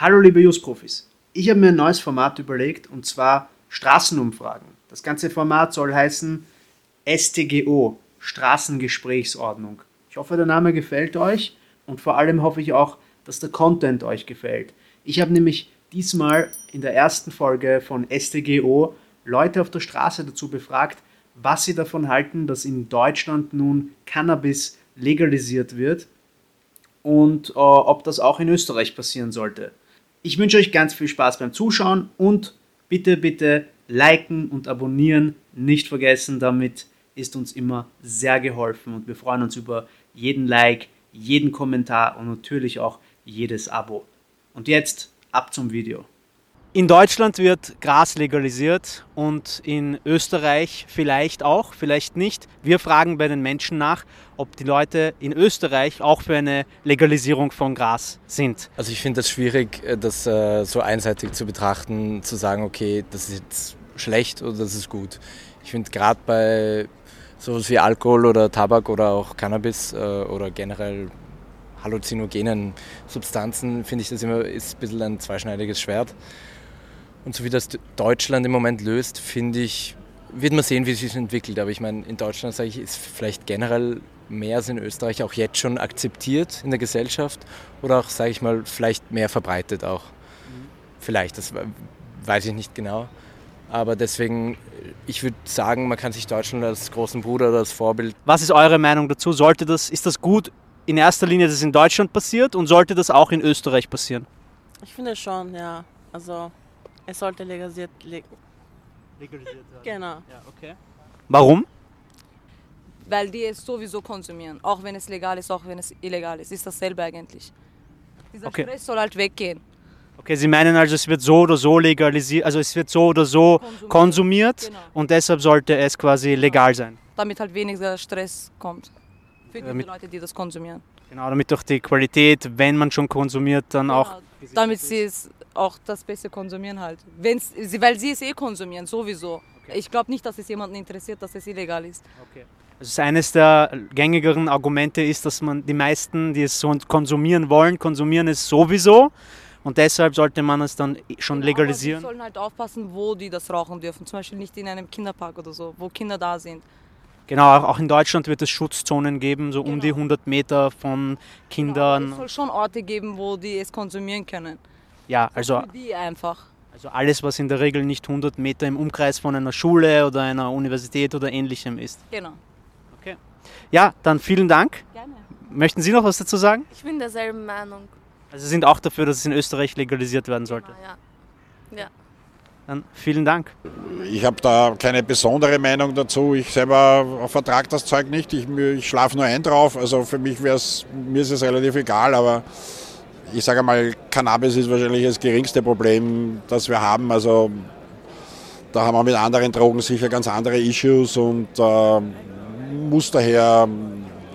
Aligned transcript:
Hallo 0.00 0.18
liebe 0.18 0.40
Just-Profis. 0.40 1.10
Ich 1.34 1.50
habe 1.50 1.60
mir 1.60 1.68
ein 1.68 1.76
neues 1.76 2.00
Format 2.00 2.38
überlegt 2.38 2.88
und 2.88 3.04
zwar 3.04 3.50
Straßenumfragen. 3.68 4.66
Das 4.88 5.02
ganze 5.02 5.28
Format 5.28 5.74
soll 5.74 5.92
heißen 5.92 6.46
STGO, 7.06 7.98
Straßengesprächsordnung. 8.18 9.82
Ich 10.08 10.16
hoffe, 10.16 10.38
der 10.38 10.46
Name 10.46 10.72
gefällt 10.72 11.18
euch 11.18 11.54
und 11.84 12.00
vor 12.00 12.16
allem 12.16 12.40
hoffe 12.40 12.62
ich 12.62 12.72
auch, 12.72 12.96
dass 13.26 13.40
der 13.40 13.50
Content 13.50 14.02
euch 14.02 14.24
gefällt. 14.24 14.72
Ich 15.04 15.20
habe 15.20 15.34
nämlich 15.34 15.70
diesmal 15.92 16.50
in 16.72 16.80
der 16.80 16.94
ersten 16.94 17.30
Folge 17.30 17.82
von 17.82 18.06
STGO 18.10 18.94
Leute 19.26 19.60
auf 19.60 19.68
der 19.68 19.80
Straße 19.80 20.24
dazu 20.24 20.48
befragt, 20.48 21.02
was 21.34 21.66
sie 21.66 21.74
davon 21.74 22.08
halten, 22.08 22.46
dass 22.46 22.64
in 22.64 22.88
Deutschland 22.88 23.52
nun 23.52 23.90
Cannabis 24.06 24.78
legalisiert 24.96 25.76
wird 25.76 26.06
und 27.02 27.50
äh, 27.50 27.52
ob 27.52 28.02
das 28.04 28.18
auch 28.18 28.40
in 28.40 28.48
Österreich 28.48 28.96
passieren 28.96 29.30
sollte. 29.30 29.72
Ich 30.22 30.36
wünsche 30.36 30.58
euch 30.58 30.70
ganz 30.70 30.92
viel 30.92 31.08
Spaß 31.08 31.38
beim 31.38 31.54
Zuschauen 31.54 32.10
und 32.18 32.54
bitte, 32.90 33.16
bitte 33.16 33.64
liken 33.88 34.50
und 34.50 34.68
abonnieren 34.68 35.34
nicht 35.54 35.88
vergessen. 35.88 36.38
Damit 36.38 36.86
ist 37.14 37.36
uns 37.36 37.52
immer 37.52 37.88
sehr 38.02 38.38
geholfen 38.38 38.92
und 38.92 39.08
wir 39.08 39.16
freuen 39.16 39.42
uns 39.42 39.56
über 39.56 39.88
jeden 40.12 40.46
Like, 40.46 40.88
jeden 41.12 41.52
Kommentar 41.52 42.18
und 42.18 42.28
natürlich 42.28 42.80
auch 42.80 42.98
jedes 43.24 43.70
Abo. 43.70 44.04
Und 44.52 44.68
jetzt 44.68 45.10
ab 45.32 45.54
zum 45.54 45.72
Video. 45.72 46.04
In 46.72 46.86
Deutschland 46.86 47.38
wird 47.38 47.80
Gras 47.80 48.14
legalisiert 48.14 49.04
und 49.16 49.60
in 49.64 49.98
Österreich 50.06 50.86
vielleicht 50.86 51.42
auch, 51.42 51.74
vielleicht 51.74 52.16
nicht. 52.16 52.46
Wir 52.62 52.78
fragen 52.78 53.18
bei 53.18 53.26
den 53.26 53.42
Menschen 53.42 53.76
nach, 53.76 54.04
ob 54.36 54.54
die 54.54 54.62
Leute 54.62 55.12
in 55.18 55.32
Österreich 55.32 56.00
auch 56.00 56.22
für 56.22 56.36
eine 56.36 56.66
Legalisierung 56.84 57.50
von 57.50 57.74
Gras 57.74 58.20
sind. 58.28 58.70
Also 58.76 58.92
ich 58.92 59.00
finde 59.00 59.18
es 59.18 59.26
das 59.26 59.32
schwierig, 59.32 59.82
äh, 59.82 59.96
das 59.96 60.28
äh, 60.28 60.62
so 60.62 60.80
einseitig 60.80 61.32
zu 61.32 61.44
betrachten, 61.44 62.22
zu 62.22 62.36
sagen, 62.36 62.62
okay, 62.62 63.04
das 63.10 63.30
ist 63.30 63.40
jetzt 63.40 63.76
schlecht 63.96 64.40
oder 64.40 64.58
das 64.58 64.76
ist 64.76 64.88
gut. 64.88 65.18
Ich 65.64 65.72
finde 65.72 65.90
gerade 65.90 66.20
bei 66.24 66.88
sowas 67.36 67.68
wie 67.68 67.80
Alkohol 67.80 68.26
oder 68.26 68.48
Tabak 68.48 68.88
oder 68.88 69.10
auch 69.10 69.36
Cannabis 69.36 69.92
äh, 69.92 69.96
oder 69.96 70.52
generell 70.52 71.10
halluzinogenen 71.82 72.74
Substanzen, 73.08 73.84
finde 73.84 74.02
ich 74.02 74.08
das 74.08 74.22
immer 74.22 74.44
ist 74.44 74.76
ein 74.76 74.78
bisschen 74.78 75.02
ein 75.02 75.18
zweischneidiges 75.18 75.80
Schwert. 75.80 76.14
Und 77.24 77.34
so 77.34 77.44
wie 77.44 77.50
das 77.50 77.68
Deutschland 77.96 78.46
im 78.46 78.52
Moment 78.52 78.80
löst, 78.80 79.18
finde 79.18 79.60
ich, 79.60 79.96
wird 80.32 80.52
man 80.52 80.62
sehen, 80.62 80.86
wie 80.86 80.92
es 80.92 81.00
sich 81.00 81.14
entwickelt. 81.16 81.58
Aber 81.58 81.70
ich 81.70 81.80
meine, 81.80 82.04
in 82.06 82.16
Deutschland, 82.16 82.54
sage 82.54 82.68
ich, 82.68 82.78
ist 82.78 82.96
vielleicht 82.96 83.46
generell 83.46 84.00
mehr 84.28 84.56
als 84.58 84.68
in 84.68 84.78
Österreich 84.78 85.22
auch 85.22 85.32
jetzt 85.32 85.58
schon 85.58 85.76
akzeptiert 85.76 86.62
in 86.64 86.70
der 86.70 86.78
Gesellschaft 86.78 87.40
oder 87.82 87.98
auch, 87.98 88.08
sage 88.08 88.30
ich 88.30 88.42
mal, 88.42 88.62
vielleicht 88.64 89.10
mehr 89.10 89.28
verbreitet 89.28 89.84
auch. 89.84 90.04
Mhm. 90.04 90.68
Vielleicht, 91.00 91.36
das 91.36 91.52
weiß 92.24 92.46
ich 92.46 92.54
nicht 92.54 92.74
genau. 92.74 93.08
Aber 93.70 93.96
deswegen, 93.96 94.56
ich 95.06 95.22
würde 95.22 95.36
sagen, 95.44 95.88
man 95.88 95.98
kann 95.98 96.12
sich 96.12 96.26
Deutschland 96.26 96.64
als 96.64 96.90
großen 96.90 97.20
Bruder 97.20 97.50
oder 97.50 97.58
als 97.58 97.72
Vorbild. 97.72 98.16
Was 98.24 98.42
ist 98.42 98.50
eure 98.50 98.78
Meinung 98.78 99.08
dazu? 99.08 99.32
Sollte 99.32 99.64
das, 99.64 99.90
ist 99.90 100.06
das 100.06 100.20
gut 100.20 100.50
in 100.86 100.96
erster 100.96 101.26
Linie, 101.26 101.46
dass 101.46 101.54
es 101.54 101.62
in 101.62 101.72
Deutschland 101.72 102.12
passiert 102.12 102.56
und 102.56 102.66
sollte 102.66 102.94
das 102.94 103.10
auch 103.10 103.30
in 103.30 103.40
Österreich 103.40 103.88
passieren? 103.88 104.26
Ich 104.82 104.92
finde 104.92 105.14
schon, 105.14 105.54
ja. 105.54 105.84
Also 106.12 106.50
es 107.10 107.18
sollte 107.18 107.44
legalisiert, 107.44 107.90
leg 108.04 108.24
legalisiert 109.18 109.56
werden. 109.70 109.82
Genau. 109.82 110.14
Ja, 110.30 110.42
okay. 110.48 110.74
Warum? 111.28 111.66
Weil 113.06 113.30
die 113.30 113.44
es 113.44 113.64
sowieso 113.64 114.00
konsumieren. 114.00 114.58
Auch 114.62 114.82
wenn 114.82 114.94
es 114.94 115.08
legal 115.08 115.36
ist, 115.38 115.50
auch 115.50 115.64
wenn 115.66 115.78
es 115.78 115.92
illegal 116.00 116.38
ist. 116.40 116.52
Ist 116.52 116.66
dasselbe 116.66 117.02
eigentlich. 117.02 117.52
Dieser 118.32 118.46
okay. 118.46 118.62
Stress 118.62 118.86
soll 118.86 118.98
halt 118.98 119.16
weggehen. 119.16 119.60
Okay, 120.18 120.36
Sie 120.36 120.48
meinen 120.48 120.76
also, 120.76 120.94
es 120.94 121.08
wird 121.08 121.22
so 121.22 121.40
oder 121.40 121.56
so 121.56 121.78
legalisiert, 121.78 122.44
also 122.44 122.58
es 122.58 122.76
wird 122.76 122.90
so 122.90 123.06
oder 123.06 123.24
so 123.24 123.58
konsumiert, 123.58 123.88
konsumiert 123.88 124.60
genau. 124.66 124.78
und 124.92 125.10
deshalb 125.10 125.40
sollte 125.40 125.76
es 125.78 125.96
quasi 125.96 126.30
genau. 126.30 126.40
legal 126.42 126.74
sein. 126.74 126.98
Damit 127.16 127.40
halt 127.40 127.54
weniger 127.54 127.96
Stress 127.96 128.52
kommt. 128.58 128.90
Für 129.50 129.62
die 129.62 129.82
Leute, 129.82 130.06
die 130.08 130.20
das 130.20 130.34
konsumieren. 130.34 130.82
Genau, 131.08 131.28
damit 131.30 131.50
auch 131.54 131.62
die 131.62 131.80
Qualität, 131.80 132.50
wenn 132.54 132.76
man 132.76 132.90
schon 132.90 133.08
konsumiert, 133.08 133.64
dann 133.70 133.88
genau. 133.88 134.02
auch. 134.02 134.22
Damit 134.54 134.80
sie 134.80 135.00
es 135.00 135.30
auch 135.54 135.78
das 135.84 136.04
Beste 136.04 136.30
konsumieren 136.30 136.80
halt. 136.80 136.98
Wenn's, 137.18 137.52
weil 137.78 137.98
sie 137.98 138.12
es 138.12 138.22
eh 138.22 138.32
konsumieren, 138.32 138.86
sowieso. 138.86 139.42
Okay. 139.64 139.78
Ich 139.78 139.90
glaube 139.90 140.10
nicht, 140.10 140.24
dass 140.24 140.38
es 140.38 140.48
jemanden 140.48 140.76
interessiert, 140.76 141.20
dass 141.22 141.34
es 141.34 141.46
illegal 141.46 141.84
ist. 141.84 142.04
Okay. 142.30 142.44
Also 142.78 143.02
eines 143.02 143.32
der 143.32 143.70
gängigeren 143.94 144.48
Argumente 144.48 145.02
ist, 145.02 145.26
dass 145.26 145.42
man 145.42 145.64
die 145.64 145.74
meisten, 145.74 146.32
die 146.32 146.44
es 146.44 146.58
so 146.58 146.72
konsumieren 146.88 147.50
wollen, 147.50 147.78
konsumieren 147.78 148.28
es 148.28 148.48
sowieso. 148.48 149.12
Und 149.62 149.76
deshalb 149.76 150.14
sollte 150.14 150.42
man 150.42 150.62
es 150.62 150.74
dann 150.74 150.96
schon 151.18 151.40
genau, 151.40 151.48
legalisieren. 151.48 152.00
Sie 152.00 152.06
sollen 152.06 152.22
halt 152.22 152.38
aufpassen, 152.38 152.88
wo 152.94 153.14
die 153.14 153.28
das 153.28 153.50
rauchen 153.50 153.78
dürfen. 153.78 154.06
Zum 154.06 154.20
Beispiel 154.20 154.38
nicht 154.38 154.56
in 154.56 154.66
einem 154.66 154.90
Kinderpark 154.90 155.38
oder 155.38 155.52
so, 155.52 155.74
wo 155.76 155.90
Kinder 155.90 156.16
da 156.16 156.38
sind. 156.38 156.62
Genau, 157.26 157.58
auch 157.58 157.78
in 157.78 157.86
Deutschland 157.86 158.26
wird 158.26 158.42
es 158.42 158.50
Schutzzonen 158.50 159.20
geben, 159.20 159.52
so 159.52 159.62
genau. 159.62 159.74
um 159.74 159.80
die 159.80 159.90
100 159.90 160.26
Meter 160.26 160.70
von 160.70 161.18
Kindern. 161.48 162.04
Genau, 162.04 162.12
es 162.12 162.18
soll 162.18 162.28
schon 162.28 162.50
Orte 162.50 162.82
geben, 162.82 163.16
wo 163.18 163.36
die 163.36 163.58
es 163.58 163.70
konsumieren 163.70 164.24
können. 164.24 164.58
Ja, 165.10 165.28
also. 165.34 165.62
Die 165.74 165.92
einfach. 165.92 166.44
Also 166.72 166.88
alles, 166.88 167.24
was 167.24 167.40
in 167.40 167.48
der 167.48 167.58
Regel 167.58 167.84
nicht 167.84 168.08
100 168.08 168.38
Meter 168.38 168.68
im 168.68 168.76
Umkreis 168.76 169.18
von 169.18 169.34
einer 169.34 169.52
Schule 169.52 170.06
oder 170.06 170.22
einer 170.22 170.52
Universität 170.52 171.16
oder 171.16 171.32
ähnlichem 171.32 171.78
ist. 171.78 171.98
Genau. 172.12 172.30
Okay. 173.00 173.16
Ja, 173.72 173.92
dann 174.04 174.20
vielen 174.20 174.46
Dank. 174.46 174.84
Gerne. 174.92 175.14
Möchten 175.50 175.82
Sie 175.82 175.90
noch 175.90 176.04
was 176.04 176.18
dazu 176.18 176.36
sagen? 176.36 176.64
Ich 176.70 176.84
bin 176.84 177.00
derselben 177.00 177.44
Meinung. 177.44 177.88
Also 178.30 178.44
Sie 178.44 178.50
sind 178.50 178.64
auch 178.64 178.78
dafür, 178.78 179.04
dass 179.04 179.16
es 179.16 179.26
in 179.26 179.32
Österreich 179.32 179.76
legalisiert 179.76 180.28
werden 180.28 180.46
sollte? 180.46 180.68
Genau, 180.68 181.82
ja. 181.82 181.86
ja. 181.86 181.90
Dann 182.68 182.84
vielen 182.94 183.24
Dank. 183.24 183.50
Ich 184.04 184.24
habe 184.24 184.36
da 184.40 184.76
keine 184.78 185.02
besondere 185.02 185.58
Meinung 185.58 185.92
dazu. 185.92 186.34
Ich 186.34 186.52
selber 186.52 187.26
vertrage 187.26 187.66
das 187.66 187.84
Zeug 187.84 188.08
nicht. 188.08 188.32
Ich, 188.32 188.48
ich 188.48 188.88
schlafe 188.88 189.16
nur 189.16 189.24
ein 189.24 189.42
drauf. 189.42 189.76
Also 189.76 190.04
für 190.04 190.18
mich 190.18 190.40
wäre 190.40 190.54
es, 190.54 190.86
mir 190.92 191.22
ist 191.22 191.32
es 191.32 191.42
relativ 191.42 191.74
egal, 191.74 192.14
aber 192.14 192.44
ich 193.34 193.44
sage 193.44 193.62
mal, 193.62 193.92
Cannabis 194.10 194.56
ist 194.56 194.70
wahrscheinlich 194.70 195.04
das 195.04 195.18
geringste 195.18 195.62
Problem, 195.62 196.42
das 196.48 196.68
wir 196.68 196.80
haben. 196.80 197.10
Also 197.12 197.50
da 198.72 198.82
haben 198.82 198.96
wir 198.96 199.02
mit 199.02 199.14
anderen 199.14 199.52
Drogen 199.52 199.80
sicher 199.80 200.08
ganz 200.08 200.28
andere 200.28 200.58
Issues 200.58 201.16
und 201.16 201.48
äh, 201.58 202.00
muss 202.88 203.10
daher, 203.10 203.68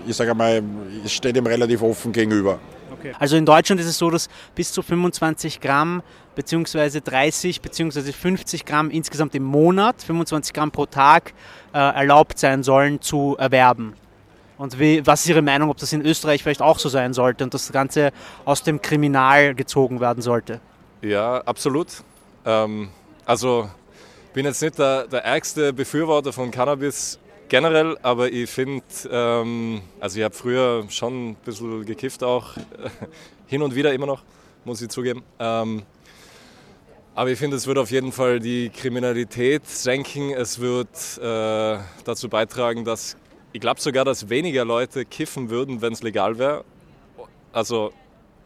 ich 0.07 0.15
sage 0.15 0.33
mal, 0.33 0.61
es 1.03 1.13
steht 1.13 1.37
ihm 1.37 1.45
relativ 1.45 1.81
offen 1.81 2.11
gegenüber. 2.11 2.59
Okay. 2.91 3.13
Also 3.19 3.37
in 3.37 3.45
Deutschland 3.45 3.79
ist 3.79 3.87
es 3.87 3.97
so, 3.97 4.09
dass 4.09 4.29
bis 4.55 4.71
zu 4.71 4.81
25 4.81 5.61
Gramm 5.61 6.01
bzw. 6.35 7.01
30 7.01 7.61
bzw. 7.61 8.11
50 8.11 8.65
Gramm 8.65 8.89
insgesamt 8.89 9.35
im 9.35 9.43
Monat, 9.43 10.01
25 10.01 10.53
Gramm 10.53 10.71
pro 10.71 10.85
Tag, 10.85 11.33
äh, 11.73 11.77
erlaubt 11.77 12.39
sein 12.39 12.63
sollen 12.63 13.01
zu 13.01 13.35
erwerben. 13.37 13.93
Und 14.57 14.79
wie, 14.79 15.05
was 15.05 15.21
ist 15.21 15.29
Ihre 15.29 15.41
Meinung, 15.41 15.69
ob 15.69 15.77
das 15.77 15.91
in 15.91 16.01
Österreich 16.01 16.43
vielleicht 16.43 16.61
auch 16.61 16.79
so 16.79 16.89
sein 16.89 17.13
sollte 17.13 17.43
und 17.43 17.53
das 17.53 17.71
Ganze 17.71 18.11
aus 18.45 18.63
dem 18.63 18.81
Kriminal 18.81 19.53
gezogen 19.53 19.99
werden 19.99 20.21
sollte? 20.21 20.61
Ja, 21.01 21.41
absolut. 21.41 21.87
Ähm, 22.45 22.89
also 23.25 23.69
bin 24.33 24.45
jetzt 24.45 24.61
nicht 24.61 24.79
der, 24.79 25.07
der 25.07 25.23
ärgste 25.25 25.73
Befürworter 25.73 26.31
von 26.31 26.51
Cannabis 26.51 27.19
generell, 27.47 27.97
aber 28.01 28.31
ich 28.31 28.49
finde, 28.49 28.83
ähm, 29.09 29.81
also 29.99 30.17
ich 30.17 30.23
habe 30.23 30.35
früher 30.35 30.85
schon 30.89 31.31
ein 31.31 31.35
bisschen 31.35 31.85
gekifft 31.85 32.23
auch, 32.23 32.55
hin 33.47 33.61
und 33.61 33.75
wieder 33.75 33.93
immer 33.93 34.05
noch, 34.05 34.23
muss 34.63 34.81
ich 34.81 34.89
zugeben. 34.89 35.23
Ähm, 35.39 35.83
aber 37.13 37.29
ich 37.29 37.39
finde, 37.39 37.55
es 37.55 37.65
wird 37.65 37.77
auf 37.77 37.91
jeden 37.91 38.11
Fall 38.11 38.39
die 38.39 38.69
Kriminalität 38.69 39.65
senken. 39.67 40.31
Es 40.31 40.59
wird 40.59 40.89
äh, 41.17 41.77
dazu 42.03 42.27
beitragen, 42.27 42.83
dass 42.83 43.15
ich 43.55 43.61
glaube 43.61 43.79
sogar, 43.79 44.03
dass 44.03 44.27
weniger 44.27 44.65
Leute 44.65 45.05
kiffen 45.05 45.49
würden, 45.49 45.81
wenn 45.81 45.93
es 45.93 46.03
legal 46.03 46.37
wäre. 46.37 46.65
Also 47.53 47.93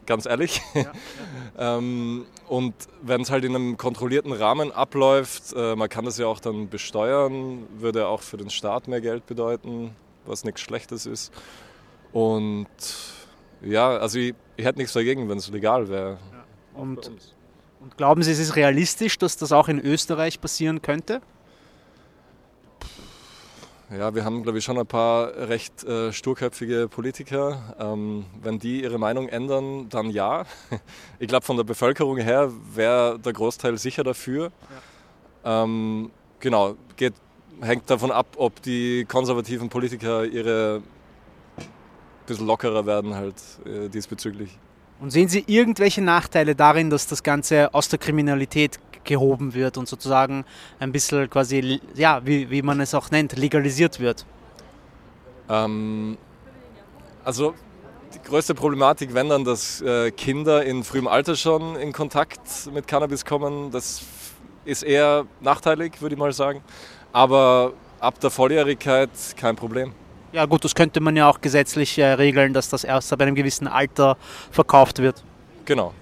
ganz 0.06 0.24
ehrlich. 0.24 0.62
Ja, 0.72 0.82
ja. 0.82 0.92
ähm, 1.78 2.26
und 2.48 2.74
wenn 3.02 3.22
es 3.22 3.30
halt 3.30 3.44
in 3.44 3.56
einem 3.56 3.76
kontrollierten 3.76 4.32
Rahmen 4.32 4.70
abläuft, 4.70 5.52
äh, 5.56 5.74
man 5.74 5.88
kann 5.88 6.04
das 6.04 6.16
ja 6.16 6.28
auch 6.28 6.38
dann 6.38 6.68
besteuern, 6.68 7.66
würde 7.76 8.06
auch 8.06 8.22
für 8.22 8.36
den 8.36 8.50
Staat 8.50 8.86
mehr 8.86 9.00
Geld 9.00 9.26
bedeuten, 9.26 9.96
was 10.26 10.44
nichts 10.44 10.60
Schlechtes 10.60 11.06
ist. 11.06 11.32
Und 12.12 12.68
ja, 13.62 13.96
also 13.96 14.16
ich, 14.16 14.32
ich 14.56 14.64
hätte 14.64 14.78
nichts 14.78 14.92
dagegen, 14.92 15.28
wenn 15.28 15.38
es 15.38 15.48
legal 15.48 15.88
wäre. 15.88 16.18
Ja. 16.32 16.80
Und, 16.80 17.10
und 17.80 17.96
glauben 17.96 18.22
Sie, 18.22 18.30
es 18.30 18.38
ist 18.38 18.54
realistisch, 18.54 19.18
dass 19.18 19.36
das 19.36 19.50
auch 19.50 19.66
in 19.66 19.80
Österreich 19.80 20.40
passieren 20.40 20.82
könnte? 20.82 21.20
Ja, 23.90 24.14
wir 24.14 24.24
haben, 24.24 24.44
glaube 24.44 24.58
ich, 24.58 24.64
schon 24.64 24.78
ein 24.78 24.86
paar 24.86 25.34
recht 25.48 25.82
äh, 25.82 26.12
sturköpfige 26.12 26.86
Politiker. 26.88 27.74
Ähm, 27.80 28.24
wenn 28.40 28.60
die 28.60 28.82
ihre 28.82 28.98
Meinung 28.98 29.28
ändern, 29.28 29.88
dann 29.88 30.10
ja. 30.10 30.44
Ich 31.18 31.26
glaube, 31.26 31.44
von 31.44 31.56
der 31.56 31.64
Bevölkerung 31.64 32.16
her 32.18 32.52
wäre 32.72 33.18
der 33.18 33.32
Großteil 33.32 33.76
sicher 33.78 34.04
dafür. 34.04 34.52
Ja. 35.44 35.64
Ähm, 35.64 36.12
genau, 36.38 36.76
geht, 36.96 37.14
hängt 37.60 37.90
davon 37.90 38.12
ab, 38.12 38.28
ob 38.36 38.62
die 38.62 39.06
konservativen 39.06 39.68
Politiker 39.68 40.24
ihre 40.24 40.82
ein 41.56 42.26
bisschen 42.26 42.46
lockerer 42.46 42.86
werden 42.86 43.16
halt 43.16 43.34
äh, 43.64 43.88
diesbezüglich. 43.88 44.56
Und 45.00 45.10
sehen 45.10 45.28
Sie 45.28 45.42
irgendwelche 45.48 46.00
Nachteile 46.02 46.54
darin, 46.54 46.90
dass 46.90 47.08
das 47.08 47.24
Ganze 47.24 47.74
aus 47.74 47.88
der 47.88 47.98
Kriminalität 47.98 48.78
gehoben 49.04 49.54
wird 49.54 49.78
und 49.78 49.88
sozusagen 49.88 50.44
ein 50.78 50.92
bisschen 50.92 51.28
quasi, 51.28 51.80
ja, 51.94 52.20
wie, 52.24 52.50
wie 52.50 52.62
man 52.62 52.80
es 52.80 52.94
auch 52.94 53.10
nennt, 53.10 53.36
legalisiert 53.36 54.00
wird? 54.00 54.26
Ähm, 55.48 56.16
also 57.24 57.54
die 58.14 58.22
größte 58.22 58.54
Problematik, 58.54 59.14
wenn 59.14 59.28
dann, 59.28 59.44
dass 59.44 59.80
äh, 59.82 60.10
Kinder 60.10 60.64
in 60.64 60.84
frühem 60.84 61.06
Alter 61.06 61.36
schon 61.36 61.76
in 61.76 61.92
Kontakt 61.92 62.40
mit 62.72 62.86
Cannabis 62.86 63.24
kommen, 63.24 63.70
das 63.70 64.02
ist 64.64 64.82
eher 64.82 65.26
nachteilig, 65.40 66.00
würde 66.00 66.14
ich 66.14 66.18
mal 66.18 66.32
sagen. 66.32 66.62
Aber 67.12 67.72
ab 67.98 68.20
der 68.20 68.30
Volljährigkeit 68.30 69.10
kein 69.36 69.56
Problem. 69.56 69.92
Ja 70.32 70.46
gut, 70.46 70.64
das 70.64 70.74
könnte 70.74 71.00
man 71.00 71.16
ja 71.16 71.28
auch 71.28 71.40
gesetzlich 71.40 71.98
äh, 71.98 72.12
regeln, 72.12 72.52
dass 72.52 72.68
das 72.68 72.84
erst 72.84 73.12
ab 73.12 73.20
einem 73.20 73.34
gewissen 73.34 73.66
Alter 73.66 74.16
verkauft 74.50 75.00
wird. 75.00 75.22
Genau. 75.64 75.92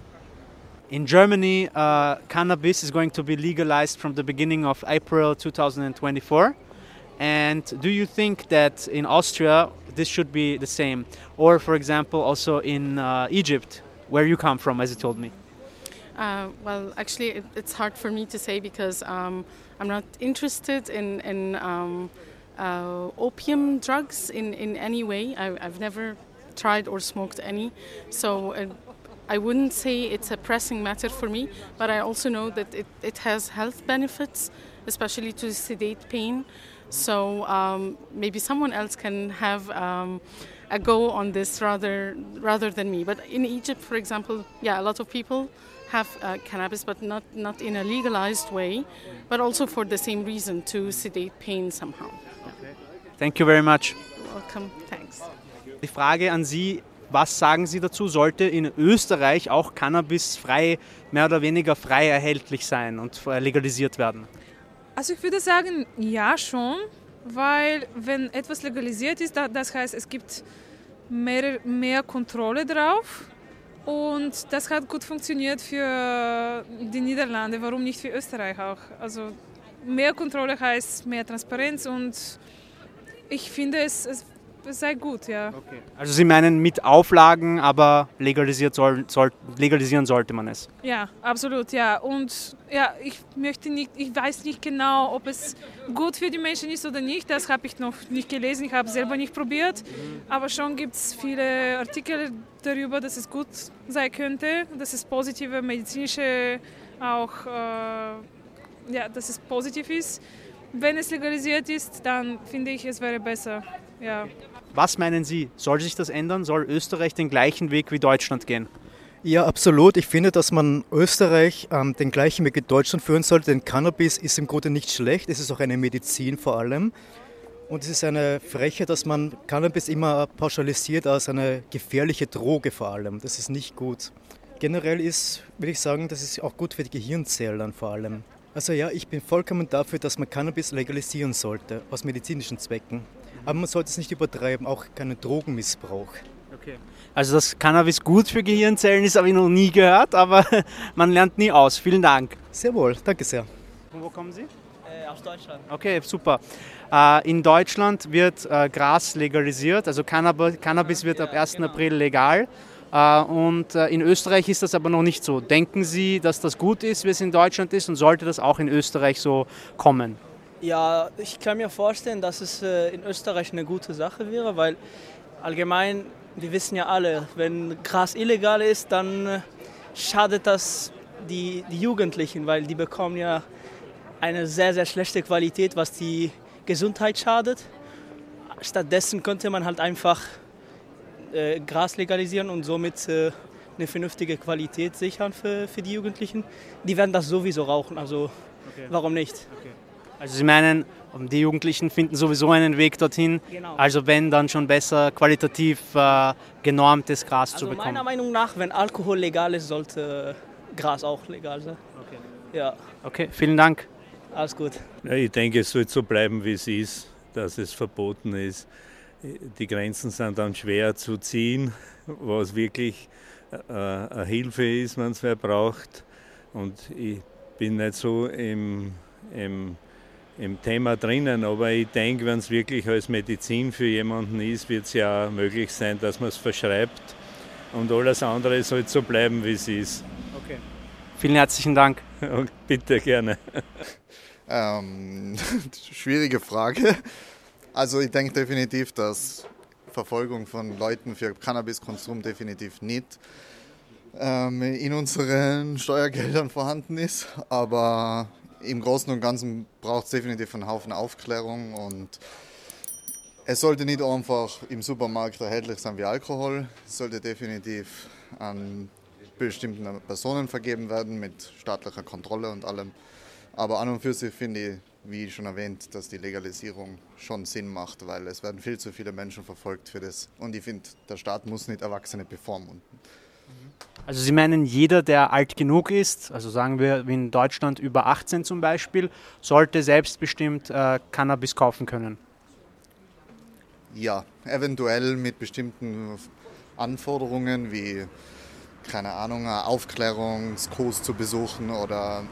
In 0.91 1.05
Germany, 1.05 1.69
uh, 1.75 2.17
cannabis 2.31 2.83
is 2.83 2.91
going 2.91 3.11
to 3.11 3.23
be 3.23 3.37
legalized 3.37 3.99
from 3.99 4.15
the 4.15 4.23
beginning 4.23 4.65
of 4.65 4.83
April 4.89 5.35
2024. 5.35 6.57
And 7.19 7.81
do 7.83 7.91
you 7.91 8.07
think 8.07 8.49
that 8.49 8.89
in 8.89 9.05
Austria 9.05 9.69
this 9.97 10.09
should 10.09 10.33
be 10.33 10.57
the 10.57 10.67
same? 10.67 11.05
Or, 11.37 11.59
for 11.59 11.75
example, 11.75 12.23
also 12.23 12.61
in 12.61 12.99
uh, 12.99 13.29
Egypt, 13.31 13.83
where 14.09 14.27
you 14.27 14.39
come 14.39 14.57
from, 14.57 14.81
as 14.81 14.89
you 14.89 14.97
told 14.97 15.19
me? 15.19 15.31
Uh, 16.17 16.49
well, 16.65 16.95
actually, 16.97 17.33
it, 17.33 17.45
it's 17.55 17.75
hard 17.75 17.95
for 17.95 18.11
me 18.11 18.25
to 18.25 18.39
say 18.39 18.59
because 18.59 19.03
um, 19.03 19.45
I'm 19.81 19.89
not 19.89 20.05
interested 20.21 20.89
in, 20.89 21.21
in 21.21 21.57
um, 21.57 22.09
uh, 22.59 23.11
opium 23.19 23.79
drugs 23.79 24.31
in, 24.31 24.55
in 24.55 24.79
any 24.79 25.05
way. 25.05 25.37
I, 25.37 25.63
have 25.63 25.81
never 25.81 26.17
tried 26.57 26.89
or 26.89 26.99
smoked 26.99 27.41
any. 27.43 27.73
So 28.09 28.53
uh, 28.53 28.67
I 29.29 29.39
wouldn't 29.39 29.73
say 29.73 30.03
it's 30.03 30.31
a 30.31 30.37
pressing 30.37 30.83
matter 30.83 31.09
for 31.09 31.29
me, 31.29 31.49
but 31.77 31.91
I 31.91 31.99
also 31.99 32.29
know 32.29 32.51
that 32.51 32.75
it, 32.75 32.87
it 33.03 33.19
has 33.19 33.49
health 33.49 33.87
benefits, 33.87 34.51
especially 34.87 35.33
to 35.33 35.53
sedate 35.53 36.09
pain. 36.09 36.45
So 36.91 37.45
um, 37.47 37.99
maybe 38.13 38.39
someone 38.39 38.73
else 38.73 38.97
can 38.97 39.31
have 39.31 39.69
um, 39.71 40.21
a 40.71 40.79
go 40.79 41.11
on 41.11 41.33
this 41.33 41.61
rather 41.61 42.17
rather 42.41 42.71
than 42.71 42.91
me. 42.91 43.05
But 43.05 43.19
in 43.27 43.45
Egypt, 43.45 43.81
for 43.81 43.97
example, 43.97 44.45
yeah, 44.63 44.81
a 44.81 44.83
lot 44.83 45.01
of 45.01 45.11
people 45.11 45.51
have 45.91 46.09
uh, 46.23 46.39
cannabis, 46.45 46.85
but 46.85 47.03
not 47.03 47.23
not 47.35 47.61
in 47.61 47.77
a 47.77 47.85
legalized 47.85 48.51
way, 48.51 48.85
but 49.29 49.41
also 49.41 49.67
for 49.67 49.85
the 49.85 49.99
same 49.99 50.25
reason 50.25 50.63
to 50.63 50.91
sedate 50.91 51.33
pain 51.39 51.71
somehow. 51.71 52.11
Okay. 52.47 52.75
Thank 53.19 53.39
you 53.39 53.47
very 53.47 53.63
much. 53.63 53.95
Welcome. 54.33 54.71
Thanks. 54.89 55.21
Die 55.81 55.87
Frage 55.87 56.29
an 56.29 56.45
Sie 56.45 56.83
Was 57.11 57.39
sagen 57.39 57.67
Sie 57.67 57.81
dazu? 57.81 58.07
Sollte 58.09 58.45
in 58.45 58.71
Österreich 58.77 59.51
auch 59.51 59.75
Cannabis 59.75 60.37
frei, 60.37 60.79
mehr 61.11 61.25
oder 61.25 61.41
weniger 61.41 61.75
frei 61.75 62.09
erhältlich 62.09 62.67
sein 62.67 62.99
und 62.99 63.21
legalisiert 63.25 63.99
werden? 63.99 64.29
Also 64.95 65.15
ich 65.15 65.23
würde 65.23 65.41
sagen, 65.41 65.87
ja 65.97 66.37
schon, 66.37 66.77
weil 67.25 67.87
wenn 67.95 68.33
etwas 68.33 68.63
legalisiert 68.63 69.21
ist, 69.21 69.37
das 69.37 69.75
heißt, 69.75 69.95
es 69.95 70.09
gibt 70.09 70.43
mehr, 71.09 71.61
mehr 71.65 72.03
Kontrolle 72.03 72.67
drauf 72.67 73.25
und 73.87 74.33
das 74.51 74.69
hat 74.71 74.87
gut 74.89 75.03
funktioniert 75.03 75.63
für 75.63 76.65
die 76.93 77.01
Niederlande, 77.01 77.63
warum 77.63 77.85
nicht 77.85 78.01
für 78.01 78.09
Österreich 78.09 78.59
auch? 78.59 78.79
Also 79.01 79.33
mehr 79.87 80.13
Kontrolle 80.13 80.59
heißt 80.59 81.07
mehr 81.07 81.25
Transparenz 81.25 81.87
und 81.87 82.15
ich 83.31 83.51
finde 83.51 83.79
es, 83.79 84.05
es 84.05 84.25
sei 84.73 84.95
gut, 84.95 85.29
ja. 85.29 85.49
Okay. 85.49 85.81
Also 85.97 86.13
Sie 86.13 86.25
meinen 86.25 86.59
mit 86.59 86.85
Auflagen, 86.85 87.61
aber 87.61 88.09
legalisiert 88.19 88.75
soll, 88.75 89.05
soll, 89.09 89.31
legalisieren 89.57 90.07
sollte 90.07 90.33
man 90.35 90.49
es? 90.49 90.69
Ja, 90.83 91.09
absolut, 91.23 91.73
ja. 91.73 91.99
Und 91.99 92.57
ja, 92.71 92.95
ich 93.03 93.21
möchte 93.37 93.71
nicht, 93.71 93.91
ich 93.97 94.15
weiß 94.15 94.45
nicht 94.45 94.63
genau, 94.63 95.15
ob 95.15 95.27
es 95.27 95.57
gut 95.95 96.17
für 96.17 96.31
die 96.31 96.39
Menschen 96.39 96.71
ist 96.71 96.85
oder 96.87 97.01
nicht. 97.01 97.29
Das 97.31 97.49
habe 97.49 97.67
ich 97.67 97.79
noch 97.79 97.95
nicht 98.11 98.29
gelesen, 98.29 98.65
ich 98.65 98.73
habe 98.73 98.89
selber 98.89 99.17
nicht 99.17 99.35
probiert. 99.35 99.83
Aber 100.29 100.49
schon 100.49 100.77
gibt 100.77 100.95
es 100.95 101.15
viele 101.15 101.79
Artikel 101.79 102.31
darüber, 102.63 103.01
dass 103.01 103.17
es 103.17 103.29
gut 103.29 103.49
sein 103.89 104.11
könnte, 104.11 104.67
dass 104.79 104.93
es 104.93 105.05
positive 105.05 105.63
medizinische 105.63 106.61
auch, 107.01 107.47
äh, 107.47 108.93
ja, 108.93 109.09
dass 109.13 109.29
es 109.29 109.39
positiv 109.39 109.91
ist. 109.91 110.23
Wenn 110.73 110.99
es 110.99 111.11
legalisiert 111.11 111.69
ist, 111.69 112.05
dann 112.05 112.39
finde 112.45 112.73
ich, 112.73 112.85
es 112.85 113.01
wäre 113.01 113.19
besser. 113.19 113.63
Ja. 114.01 114.29
Was 114.75 114.99
meinen 114.99 115.25
Sie? 115.25 115.51
Soll 115.57 115.81
sich 115.81 115.95
das 115.95 116.09
ändern? 116.09 116.45
Soll 116.45 116.65
Österreich 116.69 117.15
den 117.15 117.31
gleichen 117.31 117.71
Weg 117.71 117.91
wie 117.91 117.99
Deutschland 117.99 118.47
gehen? 118.47 118.69
Ja, 119.25 119.47
absolut. 119.47 119.97
Ich 119.97 120.07
finde, 120.07 120.31
dass 120.31 120.53
man 120.53 120.85
Österreich 120.93 121.69
ähm, 121.73 121.95
den 121.95 122.13
gleichen 122.13 122.45
Weg 122.45 122.55
wie 122.55 122.63
Deutschland 122.63 123.03
führen 123.03 123.25
sollte, 123.25 123.51
denn 123.51 123.65
Cannabis 123.65 124.17
ist 124.17 124.39
im 124.39 124.47
Grunde 124.47 124.71
nicht 124.71 124.91
schlecht. 124.91 125.29
Es 125.29 125.41
ist 125.41 125.51
auch 125.51 125.59
eine 125.59 125.77
Medizin 125.77 126.39
vor 126.39 126.59
allem. 126.59 126.93
Und 127.69 127.83
es 127.83 127.91
ist 127.91 128.05
eine 128.05 128.41
Freche, 128.41 128.87
dass 128.87 129.05
man 129.05 129.37
Cannabis 129.47 129.89
immer 129.89 130.27
pauschalisiert 130.27 131.07
als 131.07 131.29
eine 131.29 131.63
gefährliche 131.71 132.27
Droge 132.27 132.71
vor 132.71 132.89
allem. 132.89 133.21
Das 133.21 133.39
ist 133.39 133.51
nicht 133.51 133.77
gut. 133.77 134.13
Generell 134.61 135.01
ist, 135.01 135.43
würde 135.59 135.73
ich 135.73 135.81
sagen, 135.81 136.09
das 136.09 136.23
ist 136.23 136.43
auch 136.43 136.57
gut 136.57 136.75
für 136.75 136.85
die 136.85 136.91
Gehirnzellen 136.91 137.73
vor 137.73 137.91
allem. 137.91 138.23
Also 138.55 138.73
ja, 138.73 138.91
ich 138.91 139.07
bin 139.09 139.21
vollkommen 139.21 139.69
dafür, 139.69 139.99
dass 139.99 140.19
man 140.19 140.31
Cannabis 140.31 140.73
legalisieren 140.73 141.33
sollte, 141.33 141.83
aus 141.91 142.05
medizinischen 142.05 142.59
Zwecken. 142.59 143.03
Aber 143.45 143.55
man 143.55 143.67
sollte 143.67 143.91
es 143.91 143.99
nicht 143.99 144.11
übertreiben, 144.11 144.67
auch 144.67 144.85
keinen 144.95 145.21
Drogenmissbrauch. 145.21 146.09
Okay. 146.55 146.77
Also 147.15 147.35
dass 147.35 147.59
Cannabis 147.59 148.01
gut 148.01 148.29
für 148.29 148.43
Gehirnzellen 148.43 149.05
ist, 149.05 149.17
habe 149.17 149.29
ich 149.29 149.35
noch 149.35 149.49
nie 149.49 149.71
gehört, 149.71 150.15
aber 150.15 150.45
man 150.95 151.11
lernt 151.11 151.37
nie 151.39 151.51
aus. 151.51 151.79
Vielen 151.79 152.03
Dank. 152.03 152.37
Sehr 152.53 152.73
wohl, 152.75 152.97
danke 153.05 153.25
sehr. 153.25 153.45
Von 153.91 154.03
wo 154.03 154.11
kommen 154.11 154.33
Sie? 154.33 154.43
Äh, 154.43 155.07
aus 155.09 155.23
Deutschland. 155.23 155.61
Okay, 155.69 156.01
super. 156.03 156.41
Äh, 156.93 157.29
in 157.29 157.43
Deutschland 157.43 158.11
wird 158.11 158.47
äh, 158.51 158.69
Gras 158.69 159.15
legalisiert, 159.15 159.87
also 159.89 160.05
Cannabis, 160.05 160.61
Cannabis 160.61 161.05
wird 161.05 161.21
ab 161.21 161.33
1. 161.33 161.55
Genau. 161.55 161.69
April 161.69 161.95
legal. 161.95 162.49
Äh, 162.93 163.21
und 163.23 163.75
äh, 163.75 163.89
in 163.89 164.01
Österreich 164.01 164.49
ist 164.49 164.63
das 164.63 164.75
aber 164.75 164.89
noch 164.89 165.03
nicht 165.03 165.23
so. 165.25 165.41
Denken 165.41 165.85
Sie, 165.85 166.21
dass 166.21 166.41
das 166.41 166.57
gut 166.57 166.83
ist, 166.85 167.05
wie 167.05 167.11
es 167.11 167.21
in 167.21 167.31
Deutschland 167.33 167.73
ist 167.73 167.89
und 167.89 167.97
sollte 167.97 168.25
das 168.25 168.39
auch 168.39 168.59
in 168.59 168.69
Österreich 168.69 169.21
so 169.21 169.47
kommen? 169.77 170.17
Ja, 170.61 171.11
ich 171.19 171.39
kann 171.39 171.59
mir 171.59 171.71
vorstellen, 171.71 172.21
dass 172.21 172.41
es 172.41 172.63
äh, 172.63 172.89
in 172.89 173.05
Österreich 173.05 173.53
eine 173.53 173.65
gute 173.65 173.95
Sache 173.95 174.29
wäre, 174.29 174.57
weil 174.57 174.77
allgemein, 175.41 176.05
wir 176.35 176.51
wissen 176.51 176.75
ja 176.75 176.87
alle, 176.87 177.29
wenn 177.37 177.81
Gras 177.85 178.17
illegal 178.17 178.61
ist, 178.61 178.91
dann 178.91 179.27
äh, 179.27 179.41
schadet 179.95 180.49
das 180.49 180.91
die, 181.29 181.65
die 181.71 181.79
Jugendlichen, 181.79 182.47
weil 182.47 182.65
die 182.65 182.75
bekommen 182.75 183.17
ja 183.17 183.45
eine 184.21 184.49
sehr, 184.49 184.75
sehr 184.75 184.85
schlechte 184.85 185.23
Qualität, 185.23 185.77
was 185.77 185.93
die 185.93 186.33
Gesundheit 186.67 187.19
schadet. 187.19 187.63
Stattdessen 188.61 189.23
könnte 189.23 189.51
man 189.51 189.65
halt 189.65 189.79
einfach 189.79 190.21
äh, 191.33 191.61
Gras 191.61 191.97
legalisieren 191.97 192.51
und 192.51 192.65
somit 192.65 193.09
äh, 193.09 193.31
eine 193.77 193.87
vernünftige 193.87 194.37
Qualität 194.37 194.97
sichern 194.97 195.33
für, 195.33 195.69
für 195.69 195.83
die 195.83 195.93
Jugendlichen. 195.93 196.43
Die 196.83 196.97
werden 196.97 197.13
das 197.13 197.29
sowieso 197.29 197.63
rauchen, 197.63 197.97
also 197.97 198.25
okay. 198.73 198.87
warum 198.91 199.15
nicht? 199.15 199.47
Okay. 199.61 199.71
Also 200.19 200.37
Sie 200.37 200.45
meinen, 200.45 200.85
die 201.31 201.41
Jugendlichen 201.41 201.91
finden 201.91 202.17
sowieso 202.17 202.51
einen 202.51 202.77
Weg 202.77 202.99
dorthin. 202.99 203.41
Genau. 203.51 203.77
Also 203.77 204.07
wenn, 204.07 204.31
dann 204.31 204.49
schon 204.49 204.67
besser 204.67 205.11
qualitativ 205.11 205.95
äh, 205.95 206.35
genormtes 206.63 207.25
Gras 207.25 207.55
also 207.55 207.67
zu 207.67 207.71
bekommen. 207.71 207.95
Meiner 207.95 208.05
Meinung 208.05 208.33
nach, 208.33 208.57
wenn 208.57 208.73
Alkohol 208.73 209.19
legal 209.19 209.55
ist, 209.55 209.69
sollte 209.69 210.35
Gras 210.77 211.05
auch 211.05 211.27
legal 211.29 211.61
sein. 211.61 211.77
Okay. 212.01 212.19
Ja. 212.53 212.75
Okay, 213.05 213.29
vielen 213.31 213.57
Dank. 213.57 213.87
Alles 214.35 214.55
gut. 214.55 214.73
Ja, 215.05 215.13
ich 215.13 215.31
denke, 215.31 215.61
es 215.61 215.71
sollte 215.71 215.91
so 215.91 216.03
bleiben, 216.03 216.45
wie 216.45 216.53
es 216.53 216.67
ist, 216.67 217.09
dass 217.33 217.59
es 217.59 217.73
verboten 217.73 218.35
ist. 218.35 218.69
Die 219.59 219.67
Grenzen 219.67 220.11
sind 220.11 220.39
dann 220.39 220.55
schwer 220.55 220.95
zu 220.95 221.17
ziehen, 221.17 221.73
was 222.07 222.55
wirklich 222.55 223.09
äh, 223.51 223.73
eine 223.73 224.25
Hilfe 224.25 224.65
ist, 224.65 224.97
wenn 224.97 225.13
es 225.13 225.23
wer 225.23 225.35
braucht. 225.35 226.05
Und 226.53 226.75
ich 226.97 227.21
bin 227.59 227.77
nicht 227.77 227.95
so 227.95 228.27
im, 228.27 228.93
im 229.35 229.77
im 230.39 230.61
Thema 230.63 230.97
drinnen, 230.97 231.45
aber 231.45 231.71
ich 231.71 231.89
denke, 231.89 232.25
wenn 232.25 232.39
es 232.39 232.51
wirklich 232.51 232.87
als 232.89 233.09
Medizin 233.09 233.73
für 233.73 233.87
jemanden 233.87 234.41
ist, 234.41 234.69
wird 234.69 234.87
es 234.87 234.93
ja 234.93 235.29
möglich 235.31 235.73
sein, 235.73 235.99
dass 236.01 236.21
man 236.21 236.29
es 236.29 236.37
verschreibt 236.37 237.03
und 237.73 237.91
alles 237.91 238.23
andere 238.23 238.63
soll 238.63 238.87
so 238.87 239.03
bleiben, 239.03 239.45
wie 239.45 239.53
es 239.53 239.69
ist. 239.69 240.05
Okay. 240.45 240.59
Vielen 241.19 241.35
herzlichen 241.35 241.75
Dank. 241.75 242.01
Und 242.21 242.51
bitte 242.67 243.01
gerne. 243.01 243.39
Ähm, 244.51 245.37
schwierige 245.93 246.41
Frage. 246.41 246.97
Also 247.75 248.01
ich 248.01 248.11
denke 248.11 248.33
definitiv, 248.33 248.93
dass 248.93 249.47
Verfolgung 249.93 250.47
von 250.47 250.79
Leuten 250.79 251.15
für 251.15 251.35
Cannabiskonsum 251.35 252.23
definitiv 252.23 252.81
nicht 252.81 253.19
ähm, 254.19 254.63
in 254.63 254.95
unseren 254.95 255.79
Steuergeldern 255.79 256.49
vorhanden 256.49 256.97
ist. 256.97 257.29
Aber 257.51 258.29
im 258.61 258.81
Großen 258.81 259.13
und 259.13 259.21
Ganzen 259.21 259.67
braucht 259.81 260.05
es 260.05 260.11
definitiv 260.11 260.55
einen 260.55 260.67
Haufen 260.67 260.93
Aufklärung 260.93 261.75
und 261.75 262.19
es 263.45 263.61
sollte 263.61 263.85
nicht 263.85 264.03
einfach 264.03 264.59
im 264.69 264.83
Supermarkt 264.83 265.41
erhältlich 265.41 265.79
sein 265.79 265.97
wie 265.97 266.05
Alkohol. 266.05 266.69
Es 266.87 266.99
sollte 266.99 267.21
definitiv 267.21 268.09
an 268.39 268.91
bestimmten 269.39 270.01
Personen 270.03 270.49
vergeben 270.49 270.91
werden 270.91 271.19
mit 271.19 271.53
staatlicher 271.59 272.03
Kontrolle 272.03 272.51
und 272.51 272.65
allem. 272.65 272.91
Aber 273.55 273.81
an 273.81 273.89
und 273.89 274.03
für 274.03 274.13
sich 274.13 274.35
finde 274.35 274.69
ich, 274.69 274.79
wie 275.05 275.31
schon 275.31 275.47
erwähnt, 275.47 275.95
dass 275.95 276.09
die 276.09 276.19
Legalisierung 276.19 276.99
schon 277.17 277.47
Sinn 277.47 277.69
macht, 277.69 278.07
weil 278.07 278.27
es 278.27 278.43
werden 278.43 278.61
viel 278.61 278.79
zu 278.79 278.93
viele 278.93 279.13
Menschen 279.13 279.45
verfolgt 279.45 279.89
für 279.89 280.01
das. 280.01 280.29
Und 280.39 280.55
ich 280.55 280.63
finde, 280.63 280.89
der 281.09 281.17
Staat 281.17 281.47
muss 281.47 281.69
nicht 281.69 281.81
Erwachsene 281.81 282.25
bevormunden. 282.25 282.83
Also 284.07 284.23
Sie 284.23 284.33
meinen, 284.33 284.65
jeder, 284.65 285.03
der 285.03 285.35
alt 285.35 285.57
genug 285.57 285.91
ist, 285.91 286.33
also 286.33 286.49
sagen 286.49 286.79
wir 286.79 287.07
in 287.07 287.31
Deutschland 287.31 287.79
über 287.79 288.07
18 288.07 288.43
zum 288.43 288.63
Beispiel, 288.63 289.11
sollte 289.43 289.83
selbstbestimmt 289.83 290.71
äh, 290.71 290.99
Cannabis 291.13 291.55
kaufen 291.55 291.85
können? 291.85 292.17
Ja, 293.95 294.25
eventuell 294.45 295.17
mit 295.17 295.39
bestimmten 295.39 296.19
Anforderungen 296.79 297.71
wie, 297.71 298.07
keine 298.91 299.13
Ahnung, 299.13 299.47
Aufklärungskurs 299.47 301.03
zu 301.03 301.13
besuchen 301.13 301.69
oder 301.69 302.23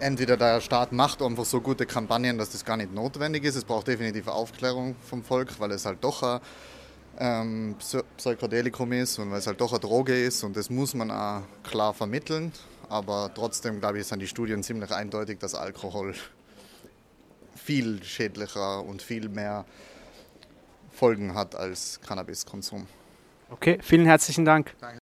entweder 0.00 0.36
der 0.36 0.60
Staat 0.60 0.92
macht 0.92 1.22
einfach 1.22 1.46
so 1.46 1.60
gute 1.62 1.86
Kampagnen, 1.86 2.36
dass 2.36 2.50
das 2.50 2.64
gar 2.64 2.76
nicht 2.76 2.92
notwendig 2.92 3.44
ist. 3.44 3.56
Es 3.56 3.64
braucht 3.64 3.88
definitiv 3.88 4.28
Aufklärung 4.28 4.96
vom 5.08 5.22
Volk, 5.22 5.58
weil 5.60 5.70
es 5.70 5.86
halt 5.86 6.02
doch 6.02 6.22
ein 6.22 6.40
ähm, 7.18 7.76
Psychedelikum 8.16 8.92
ist 8.92 9.18
und 9.18 9.30
weil 9.30 9.38
es 9.38 9.46
halt 9.46 9.60
doch 9.60 9.72
eine 9.72 9.80
Droge 9.80 10.14
ist 10.14 10.42
und 10.44 10.56
das 10.56 10.70
muss 10.70 10.94
man 10.94 11.10
auch 11.10 11.42
klar 11.62 11.94
vermitteln. 11.94 12.52
Aber 12.88 13.30
trotzdem, 13.34 13.80
glaube 13.80 13.98
ich, 13.98 14.06
sind 14.06 14.20
die 14.20 14.26
Studien 14.26 14.62
ziemlich 14.62 14.90
eindeutig, 14.90 15.38
dass 15.38 15.54
Alkohol 15.54 16.14
viel 17.56 18.02
schädlicher 18.02 18.84
und 18.84 19.00
viel 19.02 19.28
mehr 19.28 19.64
Folgen 20.92 21.34
hat 21.34 21.54
als 21.54 22.00
Cannabiskonsum. 22.06 22.86
Okay, 23.50 23.78
vielen 23.82 24.06
herzlichen 24.06 24.44
Dank. 24.44 24.74
Danke. 24.80 24.92